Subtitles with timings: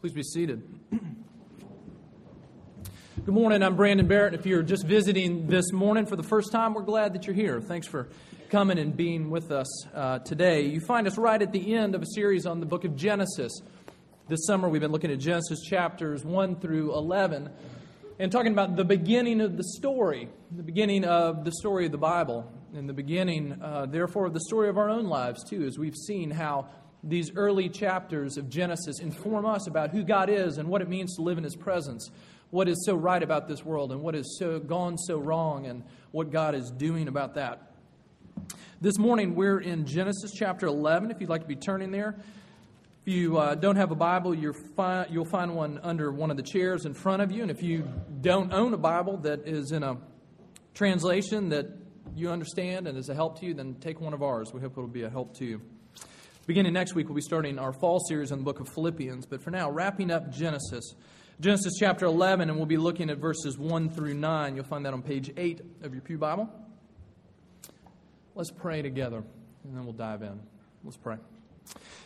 [0.00, 0.62] Please be seated.
[3.24, 3.64] Good morning.
[3.64, 4.32] I'm Brandon Barrett.
[4.32, 7.60] If you're just visiting this morning for the first time, we're glad that you're here.
[7.60, 8.08] Thanks for
[8.48, 10.66] coming and being with us uh, today.
[10.66, 13.50] You find us right at the end of a series on the book of Genesis.
[14.28, 17.50] This summer, we've been looking at Genesis chapters 1 through 11
[18.20, 21.98] and talking about the beginning of the story, the beginning of the story of the
[21.98, 25.76] Bible, and the beginning, uh, therefore, of the story of our own lives, too, as
[25.76, 26.68] we've seen how
[27.02, 31.14] these early chapters of Genesis inform us about who God is and what it means
[31.16, 32.10] to live in His presence,
[32.50, 35.84] what is so right about this world and what has so gone so wrong, and
[36.10, 37.72] what God is doing about that.
[38.80, 41.10] This morning we're in Genesis chapter 11.
[41.10, 42.16] If you'd like to be turning there,
[43.06, 44.54] if you uh, don't have a Bible, you
[45.10, 47.42] you'll find one under one of the chairs in front of you.
[47.42, 47.88] And if you
[48.20, 49.96] don't own a Bible that is in a
[50.74, 51.66] translation that
[52.14, 54.52] you understand and is a help to you, then take one of ours.
[54.52, 55.60] We hope it'll be a help to you.
[56.48, 59.26] Beginning next week, we'll be starting our fall series on the book of Philippians.
[59.26, 60.94] But for now, wrapping up Genesis.
[61.40, 64.56] Genesis chapter 11, and we'll be looking at verses 1 through 9.
[64.56, 66.48] You'll find that on page 8 of your Pew Bible.
[68.34, 69.22] Let's pray together,
[69.62, 70.40] and then we'll dive in.
[70.84, 71.16] Let's pray.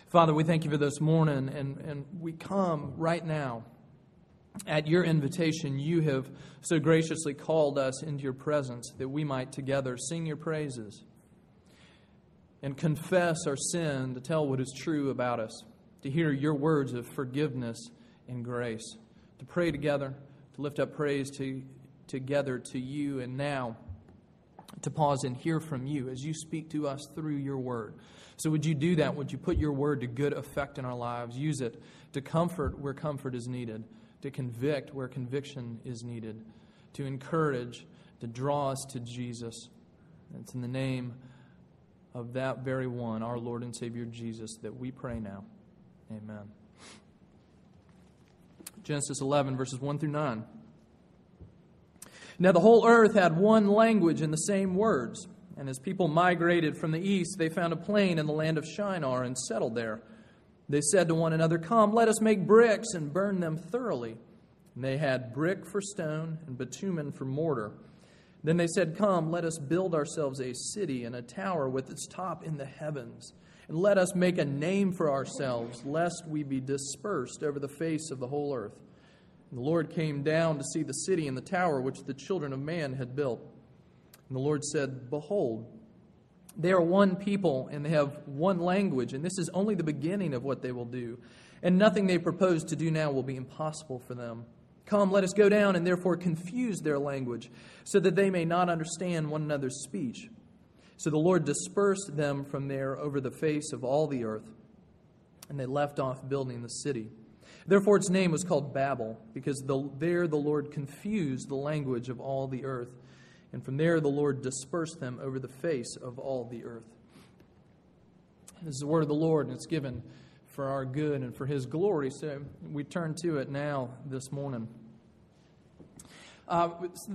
[0.09, 3.63] Father, we thank you for this morning, and, and we come right now.
[4.67, 6.29] At your invitation, you have
[6.63, 11.05] so graciously called us into your presence that we might together sing your praises
[12.63, 15.65] and confess our sin, to tell what is true about us,
[16.03, 17.91] to hear your words of forgiveness
[18.29, 18.97] and grace,
[19.39, 20.15] to pray together,
[20.55, 21.63] to lift up praise to,
[22.07, 23.77] together to you, and now
[24.83, 27.95] to pause and hear from you as you speak to us through your word.
[28.37, 29.15] So, would you do that?
[29.15, 31.37] Would you put your word to good effect in our lives?
[31.37, 31.81] Use it
[32.13, 33.85] to comfort where comfort is needed,
[34.23, 36.45] to convict where conviction is needed,
[36.95, 37.87] to encourage,
[38.21, 39.69] to draw us to Jesus.
[40.41, 41.15] It's in the name
[42.15, 45.45] of that very one, our Lord and Savior Jesus, that we pray now.
[46.11, 46.51] Amen.
[48.83, 50.45] Genesis 11, verses 1 through 9.
[52.39, 55.29] Now the whole earth had one language and the same words.
[55.57, 58.67] And as people migrated from the east, they found a plain in the land of
[58.67, 60.03] Shinar and settled there.
[60.69, 64.17] They said to one another, Come, let us make bricks and burn them thoroughly.
[64.75, 67.73] And they had brick for stone and bitumen for mortar.
[68.45, 72.07] Then they said, Come, let us build ourselves a city and a tower with its
[72.07, 73.33] top in the heavens.
[73.69, 78.11] And let us make a name for ourselves, lest we be dispersed over the face
[78.11, 78.79] of the whole earth.
[79.51, 82.53] And the Lord came down to see the city and the tower which the children
[82.53, 83.41] of man had built.
[84.29, 85.67] And the Lord said, Behold,
[86.57, 90.35] they are one people and they have one language, and this is only the beginning
[90.35, 91.19] of what they will do.
[91.63, 94.47] And nothing they propose to do now will be impossible for them.
[94.87, 97.51] Come, let us go down and therefore confuse their language,
[97.85, 100.29] so that they may not understand one another's speech.
[100.97, 104.49] So the Lord dispersed them from there over the face of all the earth,
[105.49, 107.11] and they left off building the city.
[107.67, 112.21] Therefore, its name was called Babel, because the, there the Lord confused the language of
[112.21, 112.91] all the earth.
[113.53, 116.87] And from there the Lord dispersed them over the face of all the earth.
[118.63, 120.03] This is the word of the Lord, and it's given
[120.53, 122.11] for our good and for His glory.
[122.11, 124.69] So we turn to it now this morning.
[126.47, 126.69] Uh,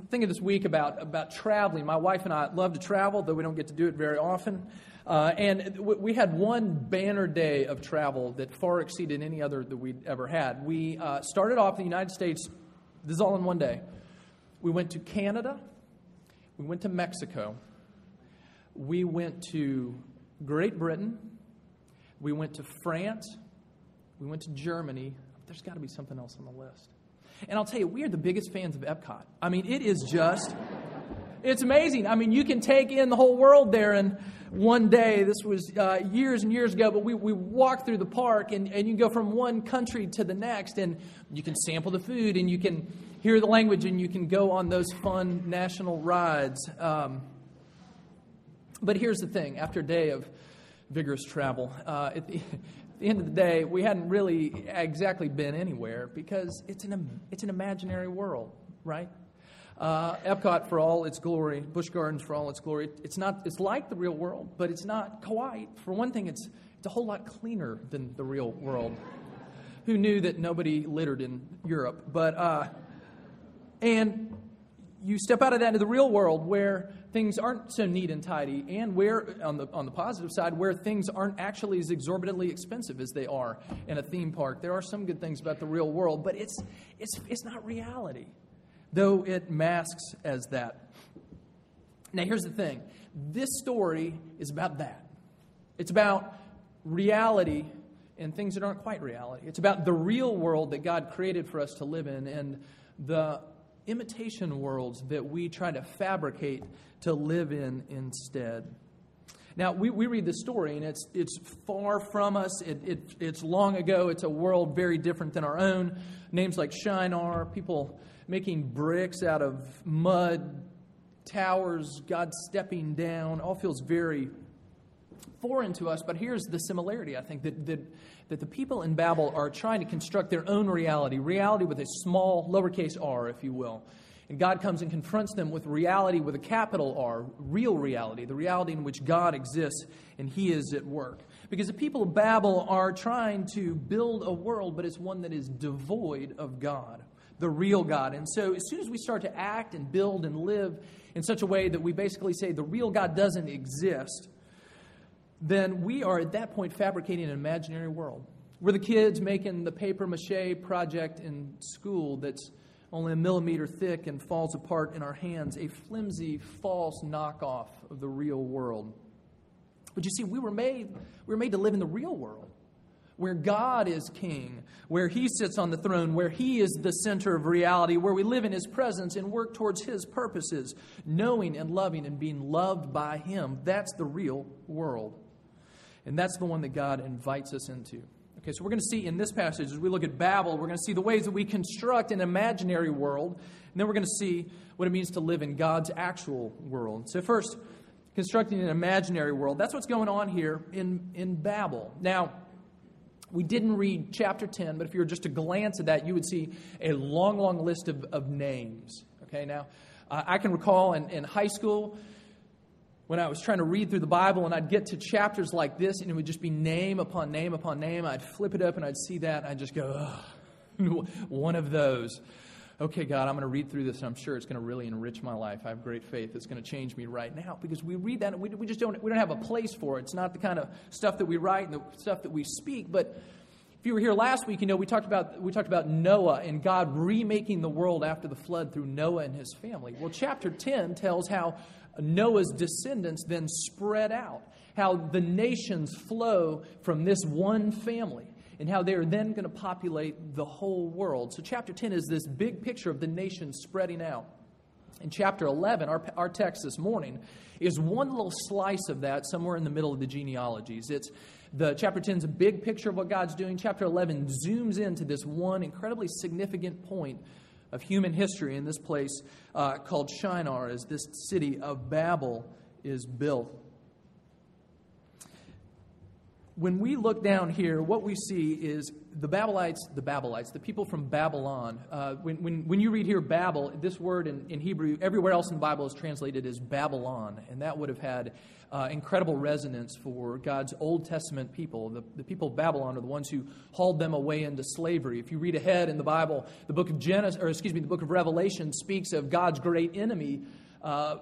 [0.09, 1.85] thinking this week about, about traveling.
[1.85, 4.17] My wife and I love to travel, though we don't get to do it very
[4.17, 4.65] often.
[5.05, 9.77] Uh, and we had one banner day of travel that far exceeded any other that
[9.77, 10.65] we'd ever had.
[10.65, 12.49] We uh, started off in the United States,
[13.05, 13.81] this is all in one day.
[14.61, 15.59] We went to Canada,
[16.57, 17.55] we went to Mexico,
[18.75, 19.95] we went to
[20.45, 21.19] Great Britain,
[22.19, 23.37] we went to France.
[24.19, 25.13] We went to Germany.
[25.45, 26.89] There's got to be something else on the list.
[27.47, 29.23] And I'll tell you, we are the biggest fans of Epcot.
[29.41, 30.55] I mean, it is just,
[31.43, 32.07] it's amazing.
[32.07, 34.17] I mean, you can take in the whole world there in
[34.49, 35.23] one day.
[35.23, 38.71] This was uh, years and years ago, but we, we walk through the park and,
[38.73, 40.97] and you go from one country to the next and
[41.31, 42.91] you can sample the food and you can
[43.21, 46.69] hear the language and you can go on those fun national rides.
[46.79, 47.21] Um,
[48.81, 50.27] but here's the thing after a day of
[50.89, 51.71] vigorous travel.
[51.85, 56.07] Uh, at, the, at, the, end of the day, we hadn't really exactly been anywhere
[56.13, 58.51] because it's an, it's an imaginary world,
[58.83, 59.09] right?
[59.77, 62.89] Uh, Epcot for all its glory, Busch Gardens for all its glory.
[63.03, 63.41] It's not.
[63.45, 65.69] It's like the real world, but it's not quite.
[65.85, 68.95] For one thing, it's it's a whole lot cleaner than the real world.
[69.85, 72.07] Who knew that nobody littered in Europe?
[72.11, 72.67] But uh,
[73.81, 74.35] and
[75.05, 78.21] you step out of that into the real world where things aren't so neat and
[78.21, 82.51] tidy, and where, on the, on the positive side, where things aren't actually as exorbitantly
[82.51, 84.61] expensive as they are in a theme park.
[84.61, 86.61] There are some good things about the real world, but it's,
[86.99, 88.27] it's, it's not reality,
[88.93, 90.91] though it masks as that.
[92.13, 92.83] Now, here's the thing
[93.33, 95.07] this story is about that.
[95.79, 96.37] It's about
[96.85, 97.65] reality
[98.19, 99.47] and things that aren't quite reality.
[99.47, 102.63] It's about the real world that God created for us to live in and
[102.99, 103.41] the
[103.87, 106.63] imitation worlds that we try to fabricate
[107.01, 108.63] to live in instead.
[109.55, 112.61] Now, we, we read the story, and it's, it's far from us.
[112.61, 114.09] It, it, it's long ago.
[114.09, 115.99] It's a world very different than our own.
[116.31, 120.63] Names like Shinar, people making bricks out of mud,
[121.25, 124.29] towers, God stepping down, all feels very
[125.41, 126.03] foreign to us.
[126.05, 127.79] But here's the similarity, I think, that, that,
[128.29, 131.85] that the people in Babel are trying to construct their own reality, reality with a
[131.85, 133.83] small, lowercase r, if you will.
[134.29, 138.35] And God comes and confronts them with reality with a capital R, real reality, the
[138.35, 139.85] reality in which God exists
[140.17, 141.21] and He is at work.
[141.49, 145.31] Because the people of Babel are trying to build a world, but it's one that
[145.31, 147.03] is devoid of God,
[147.39, 148.13] the real God.
[148.13, 150.77] And so as soon as we start to act and build and live
[151.15, 154.27] in such a way that we basically say the real God doesn't exist,
[155.41, 158.25] then we are at that point fabricating an imaginary world.
[158.59, 162.51] We're the kids making the paper mache project in school that's
[162.91, 167.99] only a millimeter thick and falls apart in our hands, a flimsy, false knockoff of
[167.99, 168.93] the real world.
[169.93, 170.89] But you see, we were made,
[171.27, 172.49] we were made to live in the real world,
[173.17, 177.35] where God is king, where he sits on the throne, where he is the center
[177.35, 180.73] of reality, where we live in his presence and work towards his purposes,
[181.05, 183.59] knowing and loving and being loved by him.
[183.63, 185.19] That's the real world.
[186.07, 188.01] And that's the one that God invites us into.
[188.39, 190.67] Okay, so we're going to see in this passage, as we look at Babel, we're
[190.67, 194.05] going to see the ways that we construct an imaginary world, and then we're going
[194.05, 194.45] to see
[194.77, 197.09] what it means to live in God's actual world.
[197.09, 197.57] So, first,
[198.15, 199.57] constructing an imaginary world.
[199.57, 201.93] That's what's going on here in, in Babel.
[201.99, 202.31] Now,
[203.29, 206.13] we didn't read chapter 10, but if you were just to glance at that, you
[206.13, 209.03] would see a long, long list of, of names.
[209.23, 209.67] Okay, now,
[210.09, 211.97] uh, I can recall in, in high school,
[213.07, 215.77] when I was trying to read through the Bible and I'd get to chapters like
[215.79, 218.05] this and it would just be name upon name upon name.
[218.05, 220.09] I'd flip it up and I'd see that and I'd just go,
[221.29, 222.19] one of those.
[222.79, 224.85] Okay, God, I'm going to read through this and I'm sure it's going to really
[224.85, 225.61] enrich my life.
[225.65, 228.33] I have great faith it's going to change me right now because we read that
[228.33, 230.03] and we, we just don't, we don't have a place for it.
[230.03, 232.91] It's not the kind of stuff that we write and the stuff that we speak,
[232.91, 233.21] but
[233.79, 236.41] if you were here last week, you know we talked about we talked about Noah
[236.43, 239.95] and God remaking the world after the flood through Noah and his family.
[239.99, 241.57] Well, chapter 10 tells how
[241.99, 244.41] Noah's descendants then spread out,
[244.75, 248.27] how the nations flow from this one family,
[248.59, 251.33] and how they are then going to populate the whole world.
[251.33, 254.25] So, chapter 10 is this big picture of the nations spreading out.
[255.01, 257.19] In chapter 11, our, our text this morning
[257.59, 260.89] is one little slice of that somewhere in the middle of the genealogies.
[260.89, 261.11] It's
[261.53, 263.57] the chapter 10 is a big picture of what God's doing.
[263.57, 267.21] Chapter 11 zooms into this one incredibly significant point
[267.71, 269.21] of human history in this place
[269.55, 272.45] uh, called Shinar as this city of Babel
[272.83, 273.66] is built.
[276.59, 280.85] When we look down here, what we see is the Babylonites, the Babylonites, the people
[280.85, 281.79] from Babylon.
[281.91, 285.49] Uh, when, when, when you read here Babel, this word in, in Hebrew, everywhere else
[285.49, 288.31] in the Bible is translated as Babylon, and that would have had
[288.71, 291.89] uh, incredible resonance for God's Old Testament people.
[291.89, 295.19] The, the people of Babylon are the ones who hauled them away into slavery.
[295.19, 297.87] If you read ahead in the Bible, the book of Genesis, or excuse me, the
[297.87, 300.41] book of Revelation speaks of God's great enemy.
[300.81, 301.17] Uh,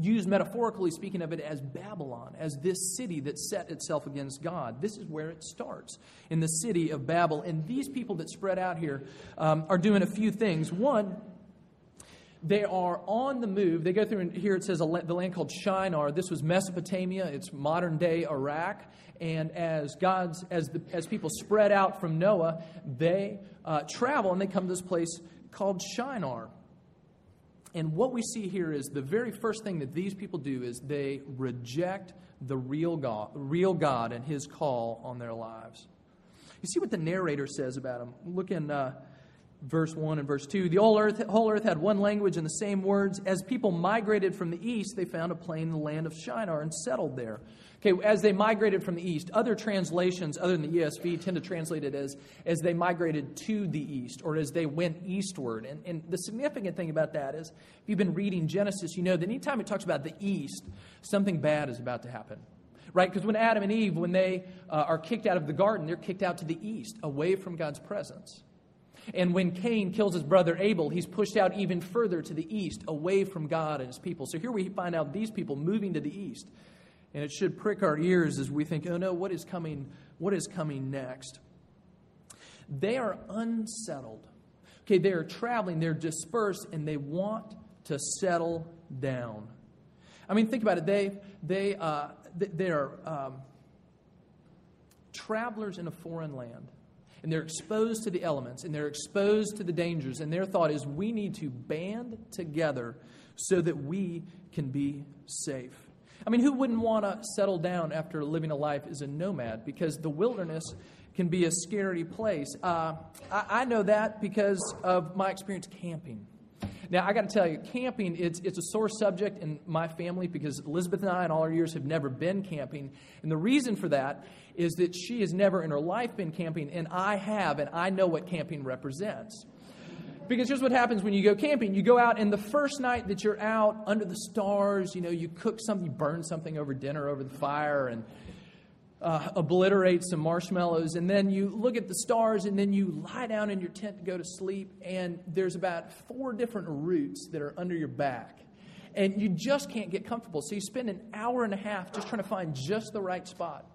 [0.00, 4.82] used metaphorically speaking of it as Babylon, as this city that set itself against God.
[4.82, 5.98] This is where it starts,
[6.30, 7.42] in the city of Babel.
[7.42, 9.04] And these people that spread out here
[9.38, 10.72] um, are doing a few things.
[10.72, 11.16] One,
[12.42, 13.84] they are on the move.
[13.84, 16.12] They go through, and here it says the land called Shinar.
[16.12, 17.26] This was Mesopotamia.
[17.26, 18.82] It's modern day Iraq.
[19.20, 24.40] And as God's, as, the, as people spread out from Noah, they uh, travel and
[24.40, 25.20] they come to this place
[25.52, 26.50] called Shinar.
[27.74, 30.80] And what we see here is the very first thing that these people do is
[30.86, 35.88] they reject the real God, real God and His call on their lives.
[36.62, 38.14] You see what the narrator says about them.
[38.24, 38.70] Look in.
[38.70, 38.92] Uh,
[39.66, 40.68] verse 1 and verse 2.
[40.68, 43.20] The whole earth, whole earth had one language and the same words.
[43.24, 46.60] As people migrated from the east, they found a plain in the land of Shinar
[46.62, 47.40] and settled there.
[47.84, 51.40] Okay, as they migrated from the east, other translations other than the ESV tend to
[51.40, 52.16] translate it as
[52.46, 55.66] as they migrated to the east or as they went eastward.
[55.66, 59.16] And, and the significant thing about that is, if you've been reading Genesis, you know
[59.16, 60.64] that anytime it talks about the east,
[61.02, 62.38] something bad is about to happen
[62.94, 63.10] right?
[63.10, 65.96] Because when Adam and Eve, when they uh, are kicked out of the garden, they're
[65.96, 68.44] kicked out to the east, away from God's presence.
[69.12, 72.84] And when Cain kills his brother Abel, he's pushed out even further to the east,
[72.88, 74.26] away from God and his people.
[74.26, 76.46] So here we find out these people moving to the east.
[77.12, 80.32] And it should prick our ears as we think, oh no, what is coming, what
[80.32, 81.38] is coming next?
[82.68, 84.26] They are unsettled.
[84.82, 88.66] Okay, they are traveling, they're dispersed, and they want to settle
[89.00, 89.48] down.
[90.28, 90.86] I mean, think about it.
[90.86, 93.34] They, they, uh, they are um,
[95.12, 96.68] travelers in a foreign land.
[97.24, 100.20] And they're exposed to the elements and they're exposed to the dangers.
[100.20, 102.98] And their thought is we need to band together
[103.36, 105.72] so that we can be safe.
[106.26, 109.64] I mean, who wouldn't want to settle down after living a life as a nomad?
[109.64, 110.62] Because the wilderness
[111.14, 112.54] can be a scary place.
[112.62, 112.96] Uh,
[113.32, 116.26] I, I know that because of my experience camping.
[116.90, 120.26] Now, I got to tell you, camping, it's, it's a sore subject in my family
[120.26, 122.92] because Elizabeth and I, in all our years, have never been camping.
[123.22, 126.70] And the reason for that is that she has never in her life been camping,
[126.70, 129.46] and I have, and I know what camping represents.
[130.26, 131.74] Because here's what happens when you go camping.
[131.74, 135.10] You go out, and the first night that you're out under the stars, you know,
[135.10, 138.04] you cook something, you burn something over dinner over the fire, and
[139.00, 140.94] uh, obliterate some marshmallows.
[140.94, 143.98] And then you look at the stars, and then you lie down in your tent
[143.98, 148.40] to go to sleep, and there's about four different roots that are under your back.
[148.94, 150.40] And you just can't get comfortable.
[150.40, 153.26] So you spend an hour and a half just trying to find just the right
[153.26, 153.66] spot.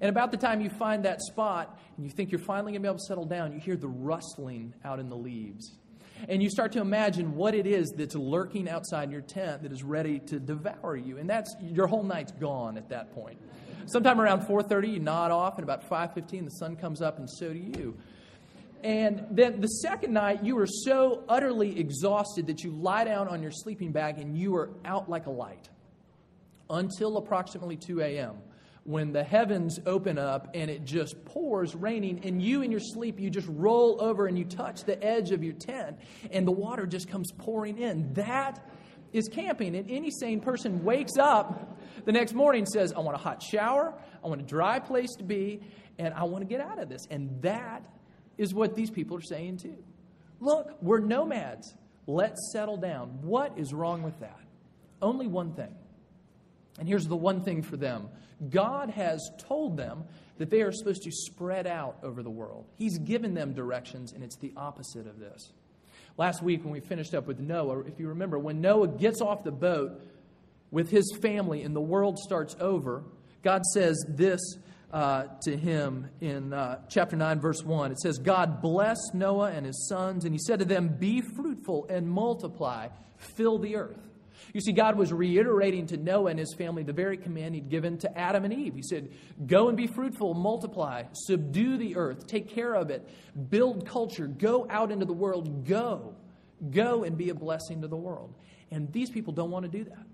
[0.00, 2.86] And about the time you find that spot and you think you're finally going to
[2.86, 5.76] be able to settle down, you hear the rustling out in the leaves
[6.28, 9.82] and you start to imagine what it is that's lurking outside your tent that is
[9.82, 11.18] ready to devour you.
[11.18, 13.38] And that's your whole night's gone at that point.
[13.86, 17.52] Sometime around 4.30 you nod off and about 5.15 the sun comes up and so
[17.52, 17.96] do you.
[18.84, 23.42] And then the second night you are so utterly exhausted that you lie down on
[23.42, 25.68] your sleeping bag and you are out like a light
[26.70, 28.36] until approximately 2 a.m
[28.84, 33.20] when the heavens open up and it just pours raining, and you in your sleep,
[33.20, 35.98] you just roll over and you touch the edge of your tent,
[36.30, 38.12] and the water just comes pouring in.
[38.14, 38.68] That
[39.12, 39.76] is camping.
[39.76, 43.94] And any sane person wakes up the next morning says, I want a hot shower,
[44.24, 45.60] I want a dry place to be,
[45.98, 47.06] and I want to get out of this.
[47.10, 47.86] And that
[48.38, 49.76] is what these people are saying too.
[50.40, 51.74] Look, we're nomads.
[52.06, 53.20] Let's settle down.
[53.22, 54.40] What is wrong with that?
[55.00, 55.74] Only one thing.
[56.78, 58.08] And here's the one thing for them
[58.50, 60.04] God has told them
[60.38, 62.66] that they are supposed to spread out over the world.
[62.76, 65.52] He's given them directions, and it's the opposite of this.
[66.18, 69.44] Last week, when we finished up with Noah, if you remember, when Noah gets off
[69.44, 70.00] the boat
[70.70, 73.04] with his family and the world starts over,
[73.42, 74.40] God says this
[74.92, 77.92] uh, to him in uh, chapter 9, verse 1.
[77.92, 81.86] It says, God blessed Noah and his sons, and he said to them, Be fruitful
[81.88, 84.11] and multiply, fill the earth.
[84.52, 87.98] You see, God was reiterating to Noah and his family the very command he'd given
[87.98, 88.74] to Adam and Eve.
[88.74, 89.10] He said,
[89.46, 93.08] Go and be fruitful, multiply, subdue the earth, take care of it,
[93.50, 96.14] build culture, go out into the world, go.
[96.70, 98.34] Go and be a blessing to the world.
[98.70, 100.06] And these people don't want to do that.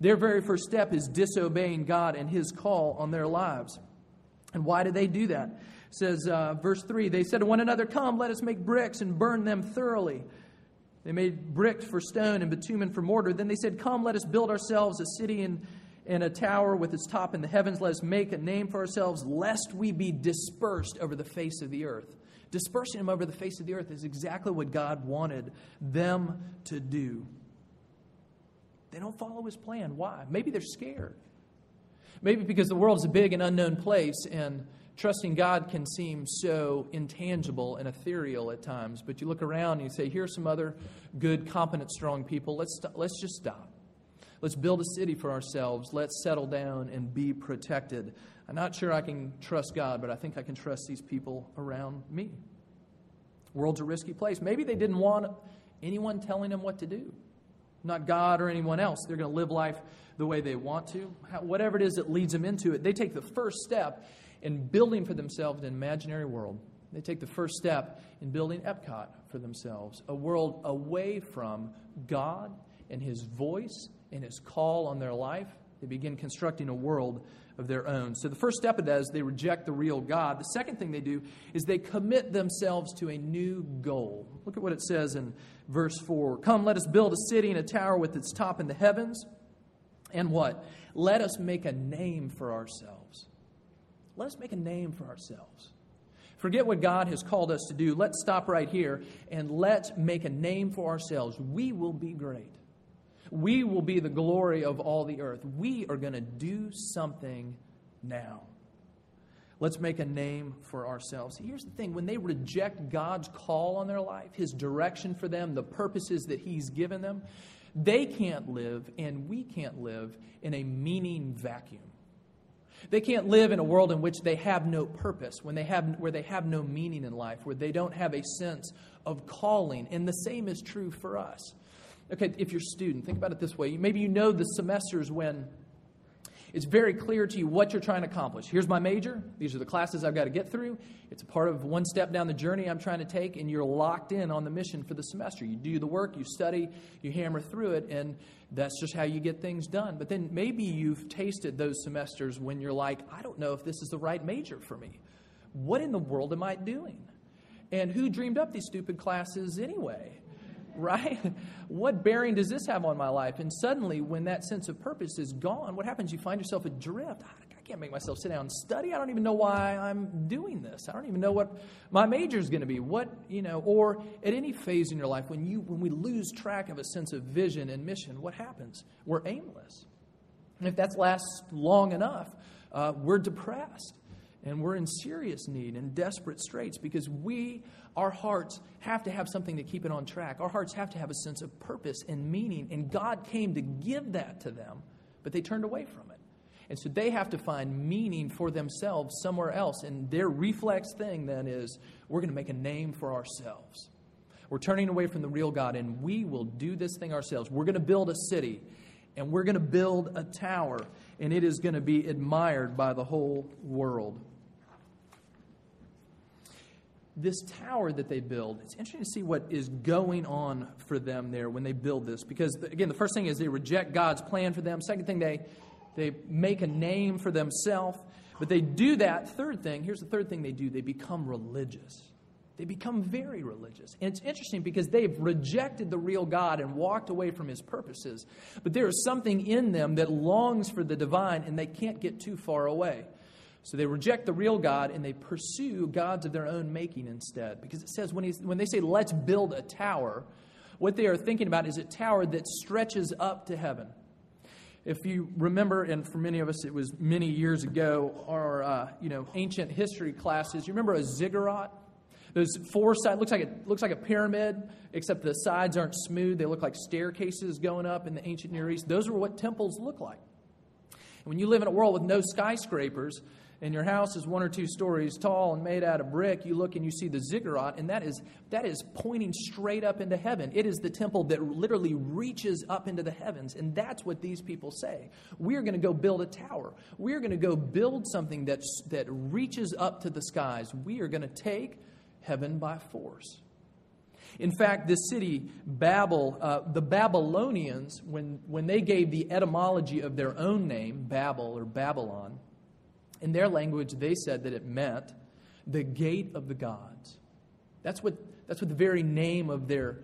[0.00, 3.78] Their very first step is disobeying God and his call on their lives.
[4.54, 5.48] And why did they do that?
[5.48, 9.00] It says, uh, verse 3 They said to one another, Come, let us make bricks
[9.00, 10.24] and burn them thoroughly.
[11.04, 13.32] They made brick for stone and bitumen for mortar.
[13.32, 15.66] Then they said, Come, let us build ourselves a city and,
[16.06, 17.80] and a tower with its top in the heavens.
[17.80, 21.70] Let us make a name for ourselves, lest we be dispersed over the face of
[21.70, 22.16] the earth.
[22.50, 26.80] Dispersing them over the face of the earth is exactly what God wanted them to
[26.80, 27.26] do.
[28.90, 29.96] They don't follow his plan.
[29.96, 30.24] Why?
[30.28, 31.14] Maybe they're scared.
[32.22, 34.66] Maybe because the world is a big and unknown place and
[35.00, 39.84] trusting God can seem so intangible and ethereal at times, but you look around and
[39.84, 40.76] you say, here's some other
[41.18, 42.54] good, competent, strong people.
[42.54, 43.72] Let's, st- let's just stop.
[44.42, 45.88] Let's build a city for ourselves.
[45.94, 48.14] Let's settle down and be protected.
[48.46, 51.50] I'm not sure I can trust God, but I think I can trust these people
[51.56, 52.30] around me.
[53.54, 54.42] World's a risky place.
[54.42, 55.32] Maybe they didn't want
[55.82, 57.10] anyone telling them what to do.
[57.84, 59.06] Not God or anyone else.
[59.08, 59.78] They're going to live life
[60.18, 61.10] the way they want to.
[61.40, 64.06] Whatever it is that leads them into it, they take the first step
[64.42, 66.58] in building for themselves an imaginary world.
[66.92, 71.70] They take the first step in building Epcot for themselves, a world away from
[72.06, 72.52] God
[72.90, 75.48] and His voice and His call on their life.
[75.80, 77.24] They begin constructing a world
[77.58, 78.14] of their own.
[78.14, 80.40] So the first step of that is they reject the real God.
[80.40, 81.22] The second thing they do
[81.54, 84.26] is they commit themselves to a new goal.
[84.44, 85.32] Look at what it says in
[85.68, 88.66] verse 4 Come, let us build a city and a tower with its top in
[88.66, 89.24] the heavens.
[90.12, 90.64] And what?
[90.94, 93.26] Let us make a name for ourselves
[94.20, 95.70] let us make a name for ourselves.
[96.36, 97.94] Forget what God has called us to do.
[97.94, 101.38] Let's stop right here and let's make a name for ourselves.
[101.38, 102.52] We will be great.
[103.30, 105.42] We will be the glory of all the earth.
[105.56, 107.56] We are going to do something
[108.02, 108.42] now.
[109.58, 111.38] Let's make a name for ourselves.
[111.38, 115.54] Here's the thing when they reject God's call on their life, His direction for them,
[115.54, 117.22] the purposes that He's given them,
[117.74, 121.80] they can't live and we can't live in a meaning vacuum.
[122.88, 125.98] They can't live in a world in which they have no purpose, when they have,
[125.98, 128.72] where they have no meaning in life, where they don't have a sense
[129.04, 129.88] of calling.
[129.90, 131.52] And the same is true for us.
[132.12, 133.76] Okay, if you're a student, think about it this way.
[133.76, 135.46] Maybe you know the semesters when
[136.52, 138.46] It's very clear to you what you're trying to accomplish.
[138.46, 139.22] Here's my major.
[139.38, 140.78] These are the classes I've got to get through.
[141.10, 143.64] It's a part of one step down the journey I'm trying to take, and you're
[143.64, 145.44] locked in on the mission for the semester.
[145.44, 146.68] You do the work, you study,
[147.02, 148.16] you hammer through it, and
[148.52, 149.96] that's just how you get things done.
[149.96, 153.80] But then maybe you've tasted those semesters when you're like, I don't know if this
[153.82, 154.98] is the right major for me.
[155.52, 156.98] What in the world am I doing?
[157.72, 160.18] And who dreamed up these stupid classes anyway?
[160.76, 161.18] Right?
[161.68, 163.38] What bearing does this have on my life?
[163.38, 166.10] And suddenly, when that sense of purpose is gone, what happens?
[166.10, 167.22] You find yourself adrift.
[167.22, 168.92] I can't make myself sit down and study.
[168.92, 170.88] I don't even know why I'm doing this.
[170.88, 171.62] I don't even know what
[171.92, 172.80] my major is going to be.
[172.80, 176.32] What, you know, or at any phase in your life, when, you, when we lose
[176.32, 178.82] track of a sense of vision and mission, what happens?
[179.06, 179.86] We're aimless.
[180.58, 182.34] And if that lasts long enough,
[182.72, 183.94] uh, we're depressed
[184.44, 187.62] and we're in serious need and desperate straits because we,
[187.96, 190.38] our hearts, have to have something to keep it on track.
[190.40, 193.60] Our hearts have to have a sense of purpose and meaning, and God came to
[193.60, 194.82] give that to them,
[195.22, 196.18] but they turned away from it.
[196.70, 199.82] And so they have to find meaning for themselves somewhere else.
[199.82, 201.78] And their reflex thing then is
[202.08, 203.90] we're going to make a name for ourselves.
[204.48, 207.50] We're turning away from the real God, and we will do this thing ourselves.
[207.50, 208.60] We're going to build a city,
[209.16, 210.78] and we're going to build a tower,
[211.18, 214.20] and it is going to be admired by the whole world
[217.22, 221.30] this tower that they build, it's interesting to see what is going on for them
[221.30, 222.24] there when they build this.
[222.24, 224.80] Because, again, the first thing is they reject God's plan for them.
[224.80, 225.40] Second thing, they,
[225.96, 227.98] they make a name for themselves.
[228.38, 229.36] But they do that.
[229.36, 232.02] Third thing, here's the third thing they do they become religious.
[232.56, 233.96] They become very religious.
[234.02, 238.26] And it's interesting because they've rejected the real God and walked away from his purposes.
[238.62, 242.20] But there is something in them that longs for the divine, and they can't get
[242.20, 243.06] too far away.
[243.62, 247.60] So they reject the real God and they pursue gods of their own making instead.
[247.60, 250.24] Because it says when, when they say, let's build a tower,
[250.78, 253.86] what they are thinking about is a tower that stretches up to heaven.
[254.86, 258.88] If you remember, and for many of us it was many years ago, our uh,
[259.02, 261.70] you know ancient history classes, you remember a ziggurat?
[262.32, 264.56] Those four sides looks like it looks like a pyramid,
[264.94, 266.38] except the sides aren't smooth.
[266.38, 268.88] They look like staircases going up in the ancient Near East.
[268.88, 270.18] Those are what temples look like.
[270.92, 273.20] And when you live in a world with no skyscrapers,
[273.62, 276.54] and your house is one or two stories tall and made out of brick, you
[276.54, 280.16] look and you see the ziggurat, and that is, that is pointing straight up into
[280.16, 280.50] heaven.
[280.54, 283.54] It is the temple that literally reaches up into the heavens.
[283.54, 285.10] And that's what these people say.
[285.38, 286.72] We're going to go build a tower.
[286.96, 290.74] We're going to go build something that's, that reaches up to the skies.
[290.74, 291.76] We are going to take
[292.22, 293.40] heaven by force.
[294.38, 300.16] In fact, this city, Babel, uh, the Babylonians, when, when they gave the etymology of
[300.16, 302.38] their own name, Babel or Babylon,
[303.20, 305.12] in their language, they said that it meant
[305.66, 307.18] the gate of the gods.
[307.82, 308.14] That's what,
[308.46, 309.98] that's what the very name of their,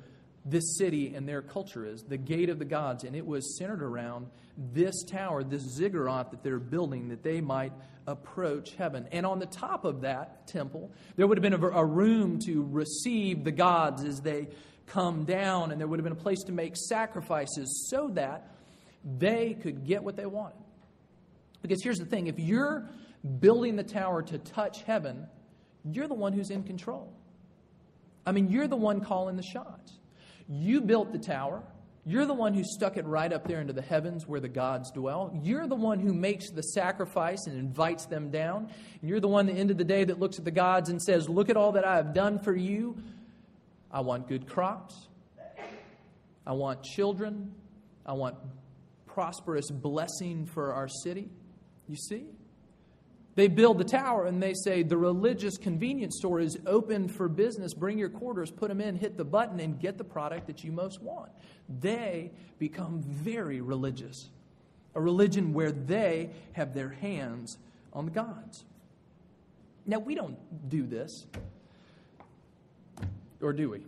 [0.44, 3.04] this city and their culture is the gate of the gods.
[3.04, 7.72] And it was centered around this tower, this ziggurat that they're building, that they might
[8.06, 9.08] approach heaven.
[9.12, 12.62] And on the top of that temple, there would have been a, a room to
[12.70, 14.48] receive the gods as they
[14.86, 18.48] come down, and there would have been a place to make sacrifices so that
[19.04, 20.58] they could get what they wanted.
[21.62, 22.88] Because here's the thing if you're
[23.40, 25.26] building the tower to touch heaven,
[25.84, 27.12] you're the one who's in control.
[28.24, 29.98] I mean, you're the one calling the shots.
[30.48, 31.62] You built the tower.
[32.04, 34.92] You're the one who stuck it right up there into the heavens where the gods
[34.92, 35.36] dwell.
[35.42, 38.70] You're the one who makes the sacrifice and invites them down.
[39.00, 40.88] And you're the one at the end of the day that looks at the gods
[40.88, 42.96] and says, Look at all that I have done for you.
[43.90, 45.08] I want good crops.
[46.46, 47.52] I want children.
[48.04, 48.36] I want
[49.06, 51.28] prosperous blessing for our city.
[51.88, 52.26] You see?
[53.36, 57.74] They build the tower and they say the religious convenience store is open for business.
[57.74, 60.72] Bring your quarters, put them in, hit the button, and get the product that you
[60.72, 61.30] most want.
[61.68, 64.30] They become very religious.
[64.94, 67.58] A religion where they have their hands
[67.92, 68.64] on the gods.
[69.84, 70.36] Now, we don't
[70.70, 71.26] do this,
[73.42, 73.82] or do we?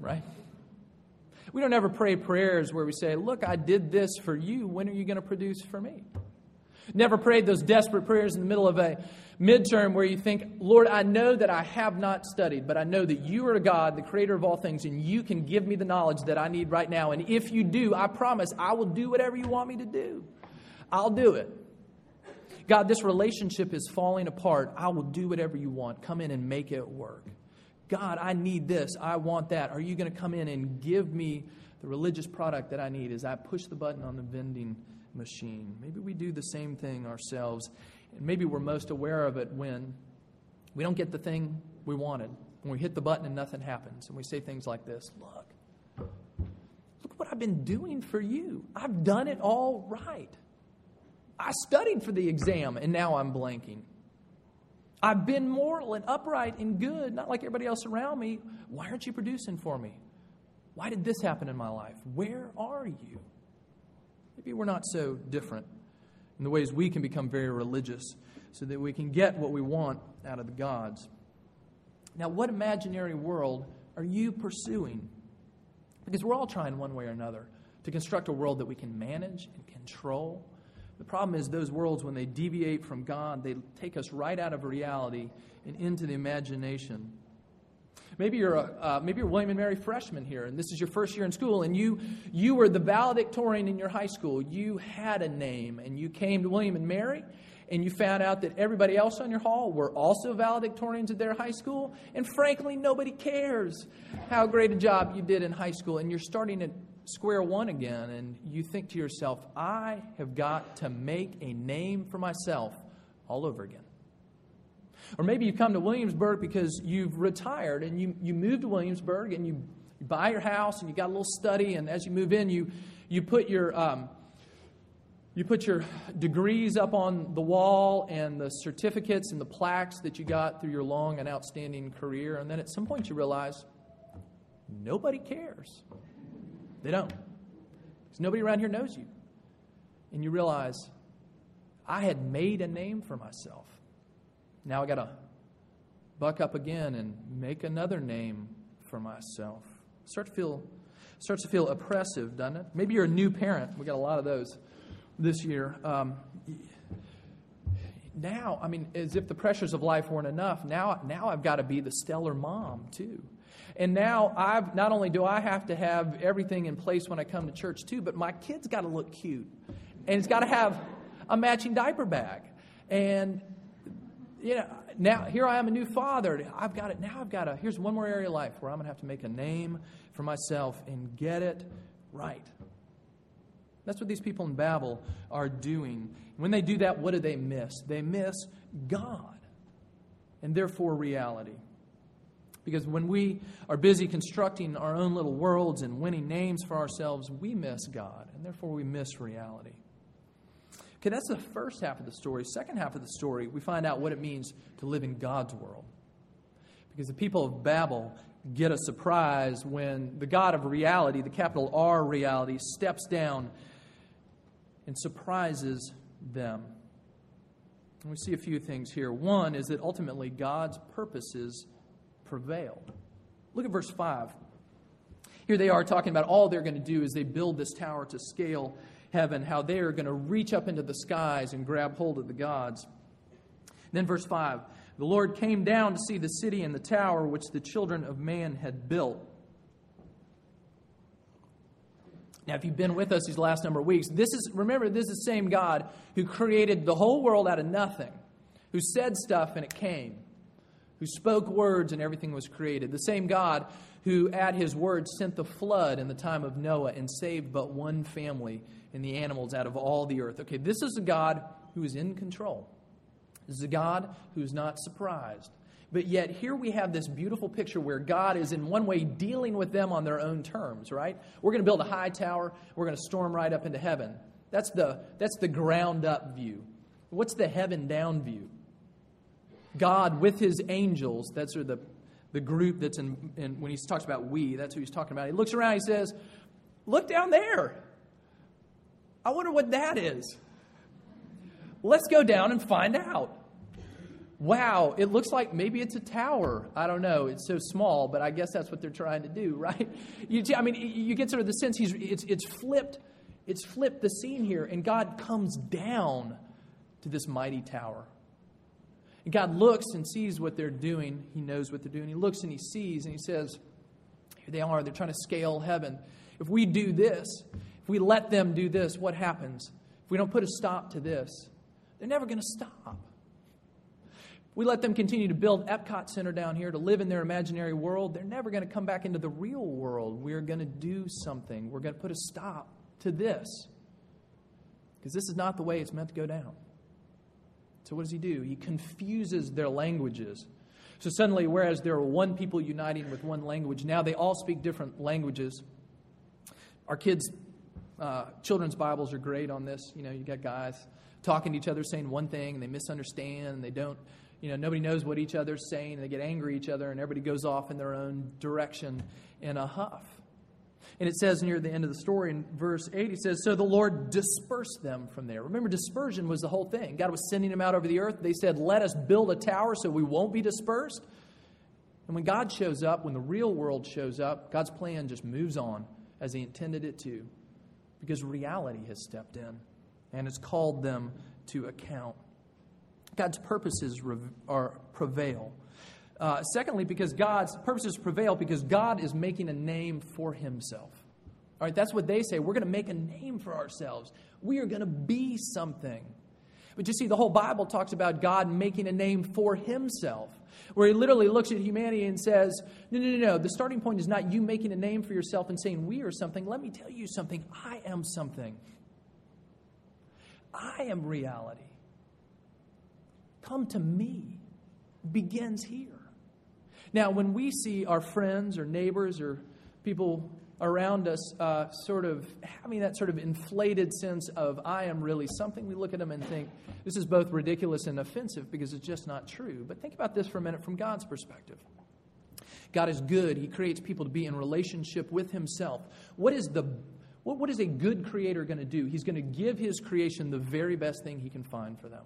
[0.00, 0.22] Right?
[1.52, 4.66] We don't ever pray prayers where we say, Look, I did this for you.
[4.66, 6.02] When are you going to produce for me?
[6.92, 9.02] Never prayed those desperate prayers in the middle of a
[9.40, 13.04] midterm where you think, Lord, I know that I have not studied, but I know
[13.04, 15.84] that you are God, the creator of all things, and you can give me the
[15.84, 17.12] knowledge that I need right now.
[17.12, 20.24] And if you do, I promise I will do whatever you want me to do.
[20.92, 21.50] I'll do it.
[22.66, 24.72] God, this relationship is falling apart.
[24.76, 26.02] I will do whatever you want.
[26.02, 27.26] Come in and make it work.
[27.88, 28.96] God, I need this.
[29.00, 29.70] I want that.
[29.70, 31.44] Are you going to come in and give me
[31.82, 34.76] the religious product that I need as I push the button on the vending
[35.14, 35.76] machine.
[35.80, 37.70] Maybe we do the same thing ourselves.
[38.16, 39.94] And maybe we're most aware of it when
[40.74, 42.30] we don't get the thing we wanted.
[42.62, 44.08] When we hit the button and nothing happens.
[44.08, 45.54] And we say things like this Look,
[47.02, 48.64] look what I've been doing for you.
[48.74, 50.32] I've done it all right.
[51.38, 53.82] I studied for the exam and now I'm blanking.
[55.02, 58.38] I've been moral and upright and good, not like everybody else around me.
[58.68, 59.98] Why aren't you producing for me?
[60.74, 61.96] Why did this happen in my life?
[62.14, 63.20] Where are you?
[64.44, 65.66] Maybe we're not so different
[66.38, 68.14] in the ways we can become very religious
[68.52, 71.08] so that we can get what we want out of the gods.
[72.16, 73.64] Now, what imaginary world
[73.96, 75.08] are you pursuing?
[76.04, 77.46] Because we're all trying one way or another
[77.84, 80.44] to construct a world that we can manage and control.
[80.98, 84.52] The problem is, those worlds, when they deviate from God, they take us right out
[84.52, 85.30] of reality
[85.66, 87.12] and into the imagination.
[88.18, 90.88] Maybe you're a uh, maybe you're William and Mary freshman here, and this is your
[90.88, 91.98] first year in school, and you
[92.32, 94.42] you were the valedictorian in your high school.
[94.42, 97.24] You had a name, and you came to William and Mary,
[97.70, 101.34] and you found out that everybody else on your hall were also valedictorians at their
[101.34, 103.86] high school, and frankly, nobody cares
[104.30, 106.70] how great a job you did in high school, and you're starting at
[107.06, 112.04] square one again, and you think to yourself, I have got to make a name
[112.04, 112.74] for myself
[113.28, 113.82] all over again.
[115.18, 119.32] Or maybe you come to Williamsburg because you've retired and you, you moved to Williamsburg
[119.32, 119.62] and you,
[120.00, 122.48] you buy your house and you got a little study, and as you move in,
[122.48, 122.70] you,
[123.08, 123.78] you put your.
[123.78, 124.08] Um,
[125.36, 125.84] you put your
[126.16, 130.70] degrees up on the wall and the certificates and the plaques that you got through
[130.70, 133.64] your long and outstanding career, and then at some point you realize
[134.68, 135.82] nobody cares.
[136.84, 137.08] They don't.
[137.08, 139.06] Because nobody around here knows you.
[140.12, 140.88] And you realize,
[141.84, 143.66] I had made a name for myself.
[144.64, 145.08] Now I got to
[146.18, 148.48] buck up again and make another name
[148.84, 149.62] for myself.
[150.06, 150.62] Start to feel
[151.18, 152.66] starts to feel oppressive, doesn't it?
[152.74, 153.78] Maybe you're a new parent.
[153.78, 154.58] We got a lot of those
[155.18, 155.76] this year.
[155.82, 156.16] Um,
[158.14, 161.56] now, I mean, as if the pressures of life weren't enough, now, now I've got
[161.56, 163.22] to be the stellar mom, too.
[163.76, 167.24] And now I've not only do I have to have everything in place when I
[167.24, 169.48] come to church too, but my kid's got to look cute.
[170.06, 170.78] And it's got to have
[171.28, 172.42] a matching diaper bag.
[172.88, 173.42] And
[174.44, 174.66] you know,
[174.98, 176.46] now here I am a new father.
[176.54, 177.00] I've got it.
[177.00, 179.00] Now I've got to, here's one more area of life where I'm going to have
[179.00, 179.78] to make a name
[180.12, 181.64] for myself and get it
[182.12, 182.46] right.
[183.86, 186.14] That's what these people in Babel are doing.
[186.36, 187.72] When they do that, what do they miss?
[187.86, 188.34] They miss
[188.86, 189.38] God
[190.42, 191.56] and therefore reality.
[192.66, 197.30] Because when we are busy constructing our own little worlds and winning names for ourselves,
[197.30, 199.72] we miss God, and therefore we miss reality.
[201.04, 202.44] Okay, that's the first half of the story.
[202.46, 205.52] Second half of the story, we find out what it means to live in God's
[205.52, 205.84] world.
[206.90, 208.16] Because the people of Babel
[208.54, 213.50] get a surprise when the God of reality, the capital R reality, steps down
[214.86, 215.92] and surprises
[216.32, 216.64] them.
[218.00, 219.12] And we see a few things here.
[219.12, 221.66] One is that ultimately God's purposes
[222.24, 222.82] prevail.
[223.52, 224.32] Look at verse 5.
[225.46, 228.06] Here they are talking about all they're going to do is they build this tower
[228.06, 228.78] to scale
[229.14, 232.26] heaven, how they are going to reach up into the skies and grab hold of
[232.26, 232.86] the gods.
[233.92, 234.60] then, verse 5
[234.96, 238.18] the Lord came down to see the city and the tower which the children of
[238.18, 239.28] man had built.
[242.46, 245.08] Now, if you've been with us these last number of weeks, this is, remember, this
[245.08, 248.12] is the same God who created the whole world out of nothing,
[248.70, 250.18] who said stuff and it came,
[251.00, 252.92] who spoke words and everything was created.
[252.92, 253.66] The same God
[254.04, 257.70] who, at his word, sent the flood in the time of Noah and saved but
[257.70, 260.40] one family and the animals out of all the earth.
[260.40, 261.42] Okay, this is a God
[261.74, 262.68] who is in control.
[263.48, 265.50] This is a God who is not surprised.
[265.92, 269.54] But yet, here we have this beautiful picture where God is, in one way, dealing
[269.54, 271.16] with them on their own terms, right?
[271.40, 274.14] We're going to build a high tower, we're going to storm right up into heaven.
[274.50, 276.64] That's the, that's the ground up view.
[277.10, 278.50] What's the heaven down view?
[279.76, 281.78] God with his angels, that's the,
[282.32, 285.26] the group that's in, in, when he talks about we, that's who he's talking about.
[285.26, 286.12] He looks around, he says,
[286.86, 287.82] Look down there.
[289.24, 290.36] I wonder what that is.
[291.82, 293.44] Let's go down and find out
[294.44, 296.68] wow, it looks like maybe it's a tower.
[296.76, 297.26] I don't know.
[297.26, 299.88] It's so small, but I guess that's what they're trying to do, right?
[300.28, 302.98] You, I mean, you get sort of the sense he's it's, it's flipped.
[303.46, 306.36] It's flipped the scene here, and God comes down
[307.02, 308.06] to this mighty tower.
[309.24, 311.24] And God looks and sees what they're doing.
[311.34, 312.08] He knows what they're doing.
[312.08, 313.58] He looks and he sees, and he says,
[314.38, 314.82] Here they are.
[314.82, 315.98] They're trying to scale heaven.
[316.40, 319.70] If we do this, if we let them do this, what happens?
[320.04, 321.48] If we don't put a stop to this,
[321.98, 322.98] they're never going to stop.
[324.54, 327.72] We let them continue to build Epcot Center down here to live in their imaginary
[327.72, 328.14] world.
[328.14, 330.22] They're never going to come back into the real world.
[330.22, 331.70] We're going to do something.
[331.70, 332.68] We're going to put a stop
[333.00, 333.68] to this.
[334.98, 336.52] Because this is not the way it's meant to go down.
[337.84, 338.42] So, what does he do?
[338.42, 340.46] He confuses their languages.
[340.98, 344.62] So, suddenly, whereas there are one people uniting with one language, now they all speak
[344.62, 345.62] different languages.
[346.88, 347.30] Our kids'
[347.98, 349.92] uh, children's Bibles are great on this.
[349.94, 350.74] You know, you got guys
[351.22, 353.98] talking to each other, saying one thing, and they misunderstand, and they don't,
[354.40, 356.90] you know, nobody knows what each other's saying, and they get angry at each other,
[356.90, 359.02] and everybody goes off in their own direction
[359.40, 360.04] in a huff.
[361.00, 363.56] And it says near the end of the story in verse 8, he says, So
[363.56, 365.42] the Lord dispersed them from there.
[365.42, 366.96] Remember, dispersion was the whole thing.
[366.96, 368.18] God was sending them out over the earth.
[368.20, 371.04] They said, Let us build a tower so we won't be dispersed.
[372.06, 375.56] And when God shows up, when the real world shows up, God's plan just moves
[375.56, 375.84] on
[376.20, 377.26] as He intended it to
[378.00, 379.58] because reality has stepped in
[380.12, 381.10] and has called them
[381.46, 382.14] to account.
[383.16, 384.00] God's purposes
[384.48, 385.52] are prevail.
[386.20, 390.90] Uh, secondly, because God's purposes prevail because God is making a name for himself.
[391.60, 392.38] All right, that's what they say.
[392.38, 394.12] We're going to make a name for ourselves.
[394.42, 396.04] We are going to be something.
[396.76, 400.28] But you see, the whole Bible talks about God making a name for himself,
[400.74, 403.38] where he literally looks at humanity and says, No, no, no, no.
[403.38, 406.10] The starting point is not you making a name for yourself and saying, We are
[406.10, 406.46] something.
[406.46, 407.44] Let me tell you something.
[407.64, 408.56] I am something.
[410.52, 411.60] I am reality.
[413.42, 414.38] Come to me
[415.12, 415.93] begins here.
[416.94, 419.42] Now, when we see our friends or neighbors or
[419.82, 420.30] people
[420.60, 422.24] around us uh, sort of
[422.62, 426.12] having that sort of inflated sense of, I am really something, we look at them
[426.12, 426.48] and think,
[426.84, 429.64] this is both ridiculous and offensive because it's just not true.
[429.66, 431.58] But think about this for a minute from God's perspective.
[432.72, 433.38] God is good.
[433.38, 435.82] He creates people to be in relationship with Himself.
[436.14, 436.64] What is the
[437.24, 438.86] what, what is a good creator going to do?
[438.86, 442.04] He's going to give his creation the very best thing he can find for them.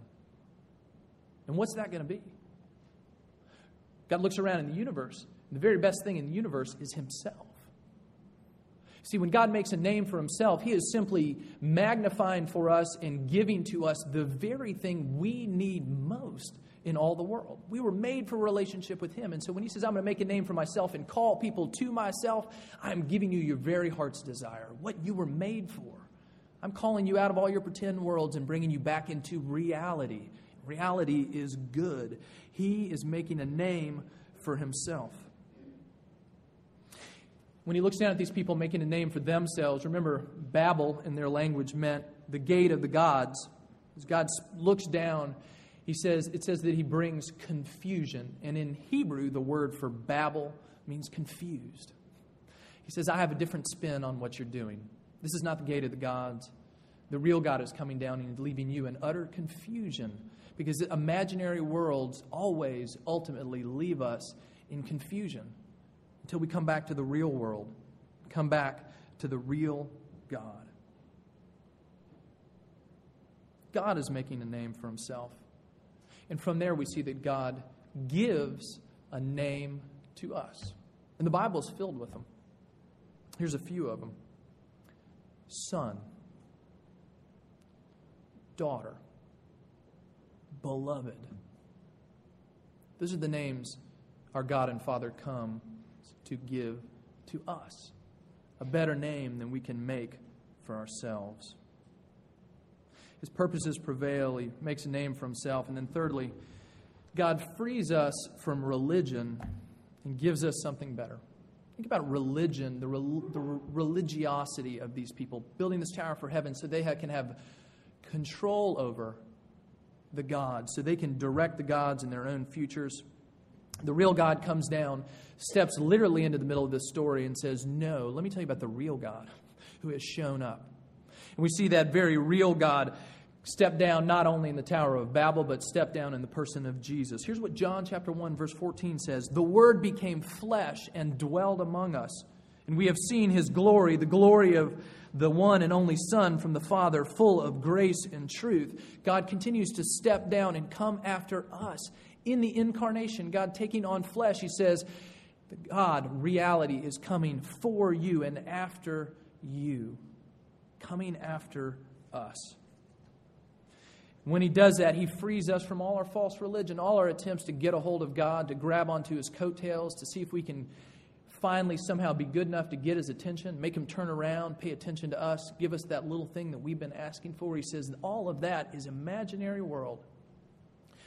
[1.49, 2.21] And what's that going to be?
[4.09, 6.93] God looks around in the universe, and the very best thing in the universe is
[6.95, 7.47] himself.
[9.03, 13.27] See, when God makes a name for himself, he is simply magnifying for us and
[13.31, 17.61] giving to us the very thing we need most in all the world.
[17.71, 19.33] We were made for a relationship with him.
[19.33, 21.37] And so when he says, I'm going to make a name for myself and call
[21.37, 25.95] people to myself, I'm giving you your very heart's desire, what you were made for.
[26.63, 30.29] I'm calling you out of all your pretend worlds and bringing you back into reality.
[30.69, 32.21] Reality is good.
[32.53, 34.05] He is making a name
[34.39, 35.13] for himself
[37.69, 41.15] when he looks down at these people making a name for themselves, remember, Babel in
[41.15, 43.47] their language meant the gate of the gods.
[43.95, 44.27] As God
[44.57, 45.35] looks down,
[45.85, 48.37] he says, it says that he brings confusion.
[48.43, 50.55] And in Hebrew, the word for Babel
[50.87, 51.93] means confused.
[52.87, 54.81] He says, I have a different spin on what you're doing.
[55.21, 56.51] This is not the gate of the gods.
[57.11, 60.13] The real God is coming down and leaving you in utter confusion
[60.57, 64.35] because imaginary worlds always ultimately leave us
[64.71, 65.47] in confusion
[66.23, 67.73] until we come back to the real world,
[68.29, 69.89] come back to the real
[70.29, 70.67] God.
[73.73, 75.31] God is making a name for himself.
[76.31, 77.63] And from there, we see that God
[78.09, 78.81] gives
[79.13, 79.81] a name
[80.17, 80.75] to us.
[81.19, 82.25] And the Bible is filled with them.
[83.39, 84.13] Here's a few of them
[85.47, 85.99] Son,
[88.59, 88.95] daughter,
[90.61, 91.17] beloved.
[92.99, 93.79] Those are the names
[94.35, 95.63] our God and Father come
[96.27, 96.79] to give
[97.29, 97.93] to us.
[98.61, 100.19] A better name than we can make
[100.65, 101.55] for ourselves.
[103.21, 104.37] His purposes prevail.
[104.37, 105.69] He makes a name for himself.
[105.69, 106.33] And then, thirdly,
[107.17, 108.13] God frees us
[108.45, 109.41] from religion
[110.05, 111.19] and gives us something better.
[111.77, 113.41] Think about religion, the, the
[113.73, 117.37] religiosity of these people, building this tower for heaven so they can have
[118.11, 119.17] control over
[120.13, 123.03] the gods, so they can direct the gods in their own futures.
[123.85, 125.05] The real God comes down,
[125.37, 128.47] steps literally into the middle of this story, and says, No, let me tell you
[128.47, 129.31] about the real God
[129.83, 130.69] who has shown up.
[131.37, 132.97] And we see that very real God
[133.45, 136.67] step down not only in the Tower of Babel, but step down in the person
[136.67, 137.23] of Jesus.
[137.25, 141.95] Here's what John chapter 1, verse 14 says The Word became flesh and dwelled among
[141.95, 142.25] us.
[142.67, 144.75] And we have seen his glory, the glory of
[145.15, 148.81] the one and only Son from the Father, full of grace and truth.
[149.05, 151.91] God continues to step down and come after us
[152.25, 154.85] in the incarnation, God taking on flesh, he says,
[155.69, 159.97] God, reality is coming for you and after you,
[160.81, 161.79] coming after
[162.13, 162.55] us.
[164.25, 167.45] When he does that, he frees us from all our false religion, all our attempts
[167.45, 170.43] to get a hold of God, to grab onto his coattails, to see if we
[170.43, 170.69] can
[171.41, 175.11] finally somehow be good enough to get his attention, make him turn around, pay attention
[175.11, 177.57] to us, give us that little thing that we've been asking for.
[177.57, 180.05] He says all of that is imaginary world.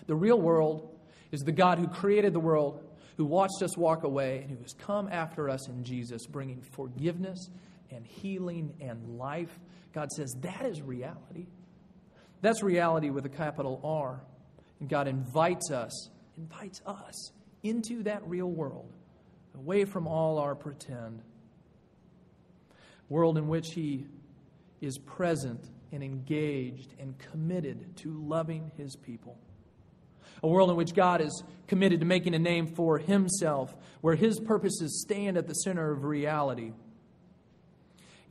[0.08, 0.98] The real world
[1.32, 2.84] is the God who created the world,
[3.18, 7.50] who watched us walk away, and who has come after us in Jesus, bringing forgiveness
[7.92, 9.60] and healing and life.
[9.94, 11.48] God says that is reality.
[12.42, 14.22] That's reality with a capital R.
[14.80, 17.32] And God invites us, invites us
[17.64, 18.92] into that real world,
[19.56, 21.22] away from all our pretend.
[23.10, 24.08] World in which He
[24.82, 29.38] is present and engaged and committed to loving his people.
[30.44, 34.40] A world in which God is committed to making a name for himself, where his
[34.40, 36.72] purposes stand at the center of reality.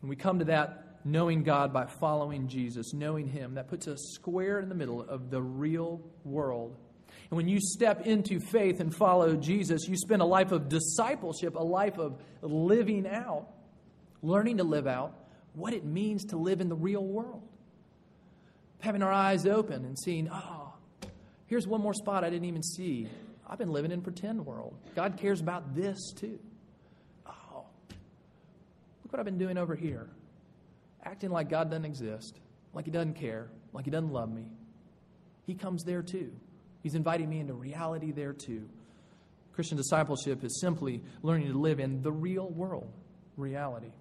[0.01, 3.55] And we come to that knowing God by following Jesus, knowing him.
[3.55, 6.77] That puts us square in the middle of the real world.
[7.31, 11.55] And when you step into faith and follow Jesus, you spend a life of discipleship,
[11.55, 13.49] a life of living out,
[14.23, 15.15] learning to live out
[15.55, 17.43] what it means to live in the real world.
[18.81, 20.73] Having our eyes open and seeing, oh,
[21.47, 23.09] here's one more spot I didn't even see.
[23.47, 24.75] I've been living in pretend world.
[24.95, 26.39] God cares about this too.
[27.27, 27.65] Oh,
[29.03, 30.09] look what I've been doing over here.
[31.05, 32.39] Acting like God doesn't exist,
[32.73, 34.47] like He doesn't care, like He doesn't love me.
[35.47, 36.31] He comes there too.
[36.83, 38.69] He's inviting me into reality there too.
[39.53, 42.91] Christian discipleship is simply learning to live in the real world,
[43.37, 43.93] reality.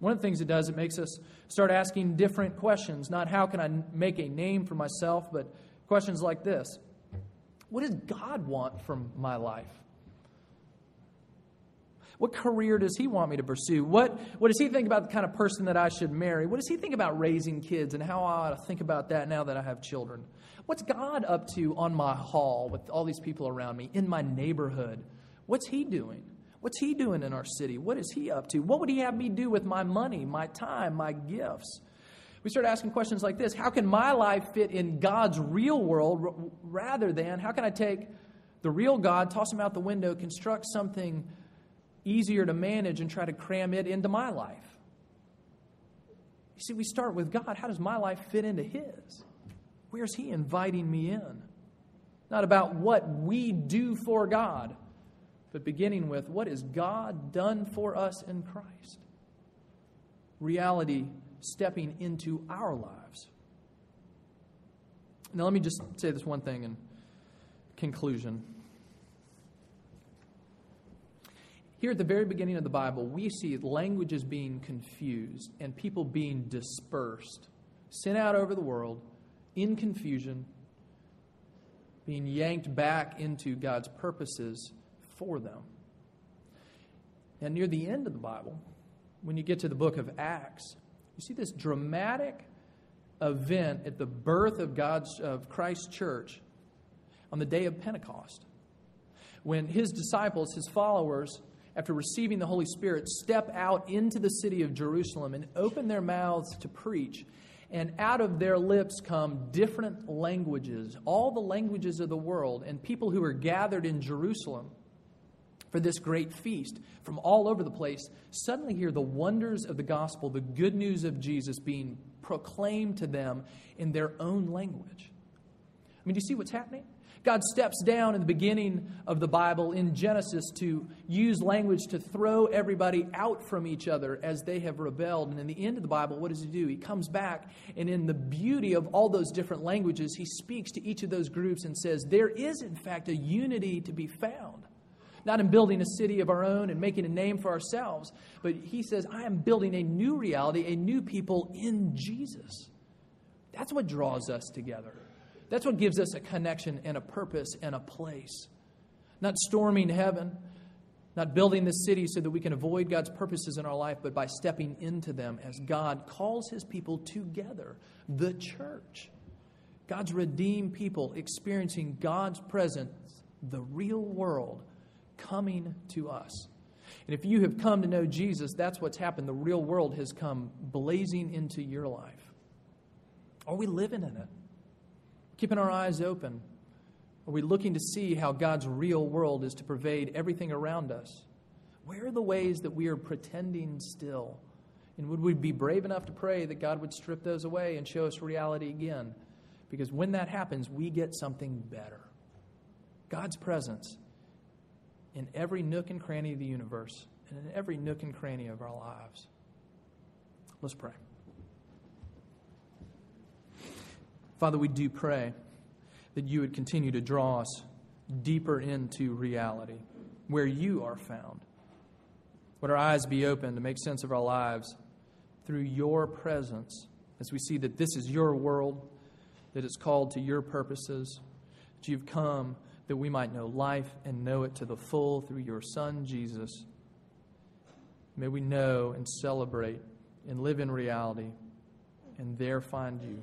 [0.00, 1.18] One of the things it does, it makes us
[1.48, 3.10] start asking different questions.
[3.10, 5.54] Not how can I make a name for myself, but
[5.86, 6.78] questions like this
[7.68, 9.68] What does God want from my life?
[12.20, 13.82] What career does he want me to pursue?
[13.82, 16.44] What, what does he think about the kind of person that I should marry?
[16.44, 19.26] What does he think about raising kids and how I ought to think about that
[19.26, 20.22] now that I have children?
[20.66, 24.20] What's God up to on my hall with all these people around me, in my
[24.20, 25.02] neighborhood?
[25.46, 26.22] What's he doing?
[26.60, 27.78] What's he doing in our city?
[27.78, 28.58] What is he up to?
[28.58, 31.80] What would he have me do with my money, my time, my gifts?
[32.44, 36.52] We start asking questions like this How can my life fit in God's real world
[36.62, 38.08] rather than how can I take
[38.60, 41.26] the real God, toss him out the window, construct something
[42.04, 44.56] easier to manage, and try to cram it into my life?
[46.56, 47.56] You see, we start with God.
[47.56, 49.24] How does my life fit into his?
[49.90, 51.42] Where's he inviting me in?
[52.30, 54.76] Not about what we do for God
[55.52, 58.98] but beginning with what has God done for us in Christ?
[60.38, 61.06] Reality
[61.40, 63.28] stepping into our lives.
[65.34, 66.76] Now, let me just say this one thing in
[67.76, 68.42] conclusion.
[71.80, 76.04] Here at the very beginning of the Bible, we see languages being confused and people
[76.04, 77.48] being dispersed,
[77.88, 79.00] sent out over the world
[79.56, 80.44] in confusion,
[82.06, 84.72] being yanked back into God's purposes
[85.16, 85.62] for them.
[87.40, 88.60] And near the end of the Bible,
[89.22, 90.76] when you get to the book of Acts,
[91.16, 92.44] you see this dramatic
[93.22, 96.42] event at the birth of God's of Christ's church
[97.32, 98.44] on the day of Pentecost.
[99.44, 101.40] When his disciples, his followers,
[101.76, 106.00] after receiving the Holy Spirit, step out into the city of Jerusalem and open their
[106.00, 107.24] mouths to preach.
[107.70, 112.82] And out of their lips come different languages, all the languages of the world, and
[112.82, 114.70] people who are gathered in Jerusalem
[115.70, 119.84] for this great feast from all over the place suddenly hear the wonders of the
[119.84, 123.44] gospel, the good news of Jesus being proclaimed to them
[123.78, 125.10] in their own language.
[125.10, 126.84] I mean, do you see what's happening?
[127.22, 131.98] God steps down in the beginning of the Bible in Genesis to use language to
[131.98, 135.30] throw everybody out from each other as they have rebelled.
[135.30, 136.66] And in the end of the Bible, what does he do?
[136.66, 140.86] He comes back, and in the beauty of all those different languages, he speaks to
[140.86, 144.64] each of those groups and says, There is, in fact, a unity to be found
[145.26, 148.10] not in building a city of our own and making a name for ourselves,
[148.42, 152.70] but he says, I am building a new reality, a new people in Jesus.
[153.52, 154.94] That's what draws us together.
[155.50, 158.48] That's what gives us a connection and a purpose and a place.
[159.20, 160.38] Not storming heaven,
[161.16, 164.14] not building this city so that we can avoid God's purposes in our life, but
[164.14, 167.76] by stepping into them as God calls his people together,
[168.08, 169.10] the church.
[169.88, 174.62] God's redeemed people experiencing God's presence, the real world,
[175.16, 176.46] coming to us.
[177.06, 179.26] And if you have come to know Jesus, that's what's happened.
[179.26, 182.32] The real world has come blazing into your life.
[183.48, 184.28] Are we living in it?
[185.40, 186.42] Keeping our eyes open?
[187.26, 191.22] Are we looking to see how God's real world is to pervade everything around us?
[191.86, 194.38] Where are the ways that we are pretending still?
[194.98, 197.88] And would we be brave enough to pray that God would strip those away and
[197.88, 199.14] show us reality again?
[199.70, 202.00] Because when that happens, we get something better
[203.08, 203.96] God's presence
[205.14, 208.60] in every nook and cranny of the universe and in every nook and cranny of
[208.60, 209.26] our lives.
[210.60, 210.92] Let's pray.
[214.40, 215.34] Father, we do pray
[216.14, 217.62] that you would continue to draw us
[218.22, 219.78] deeper into reality,
[220.28, 221.40] where you are found.
[222.62, 224.74] Would our eyes be open to make sense of our lives
[225.46, 226.88] through your presence
[227.20, 228.88] as we see that this is your world,
[229.52, 231.20] that it's called to your purposes,
[231.78, 232.56] that you've come
[232.88, 236.64] that we might know life and know it to the full through your Son, Jesus.
[238.16, 239.80] May we know and celebrate
[240.26, 241.30] and live in reality
[242.18, 243.22] and there find you.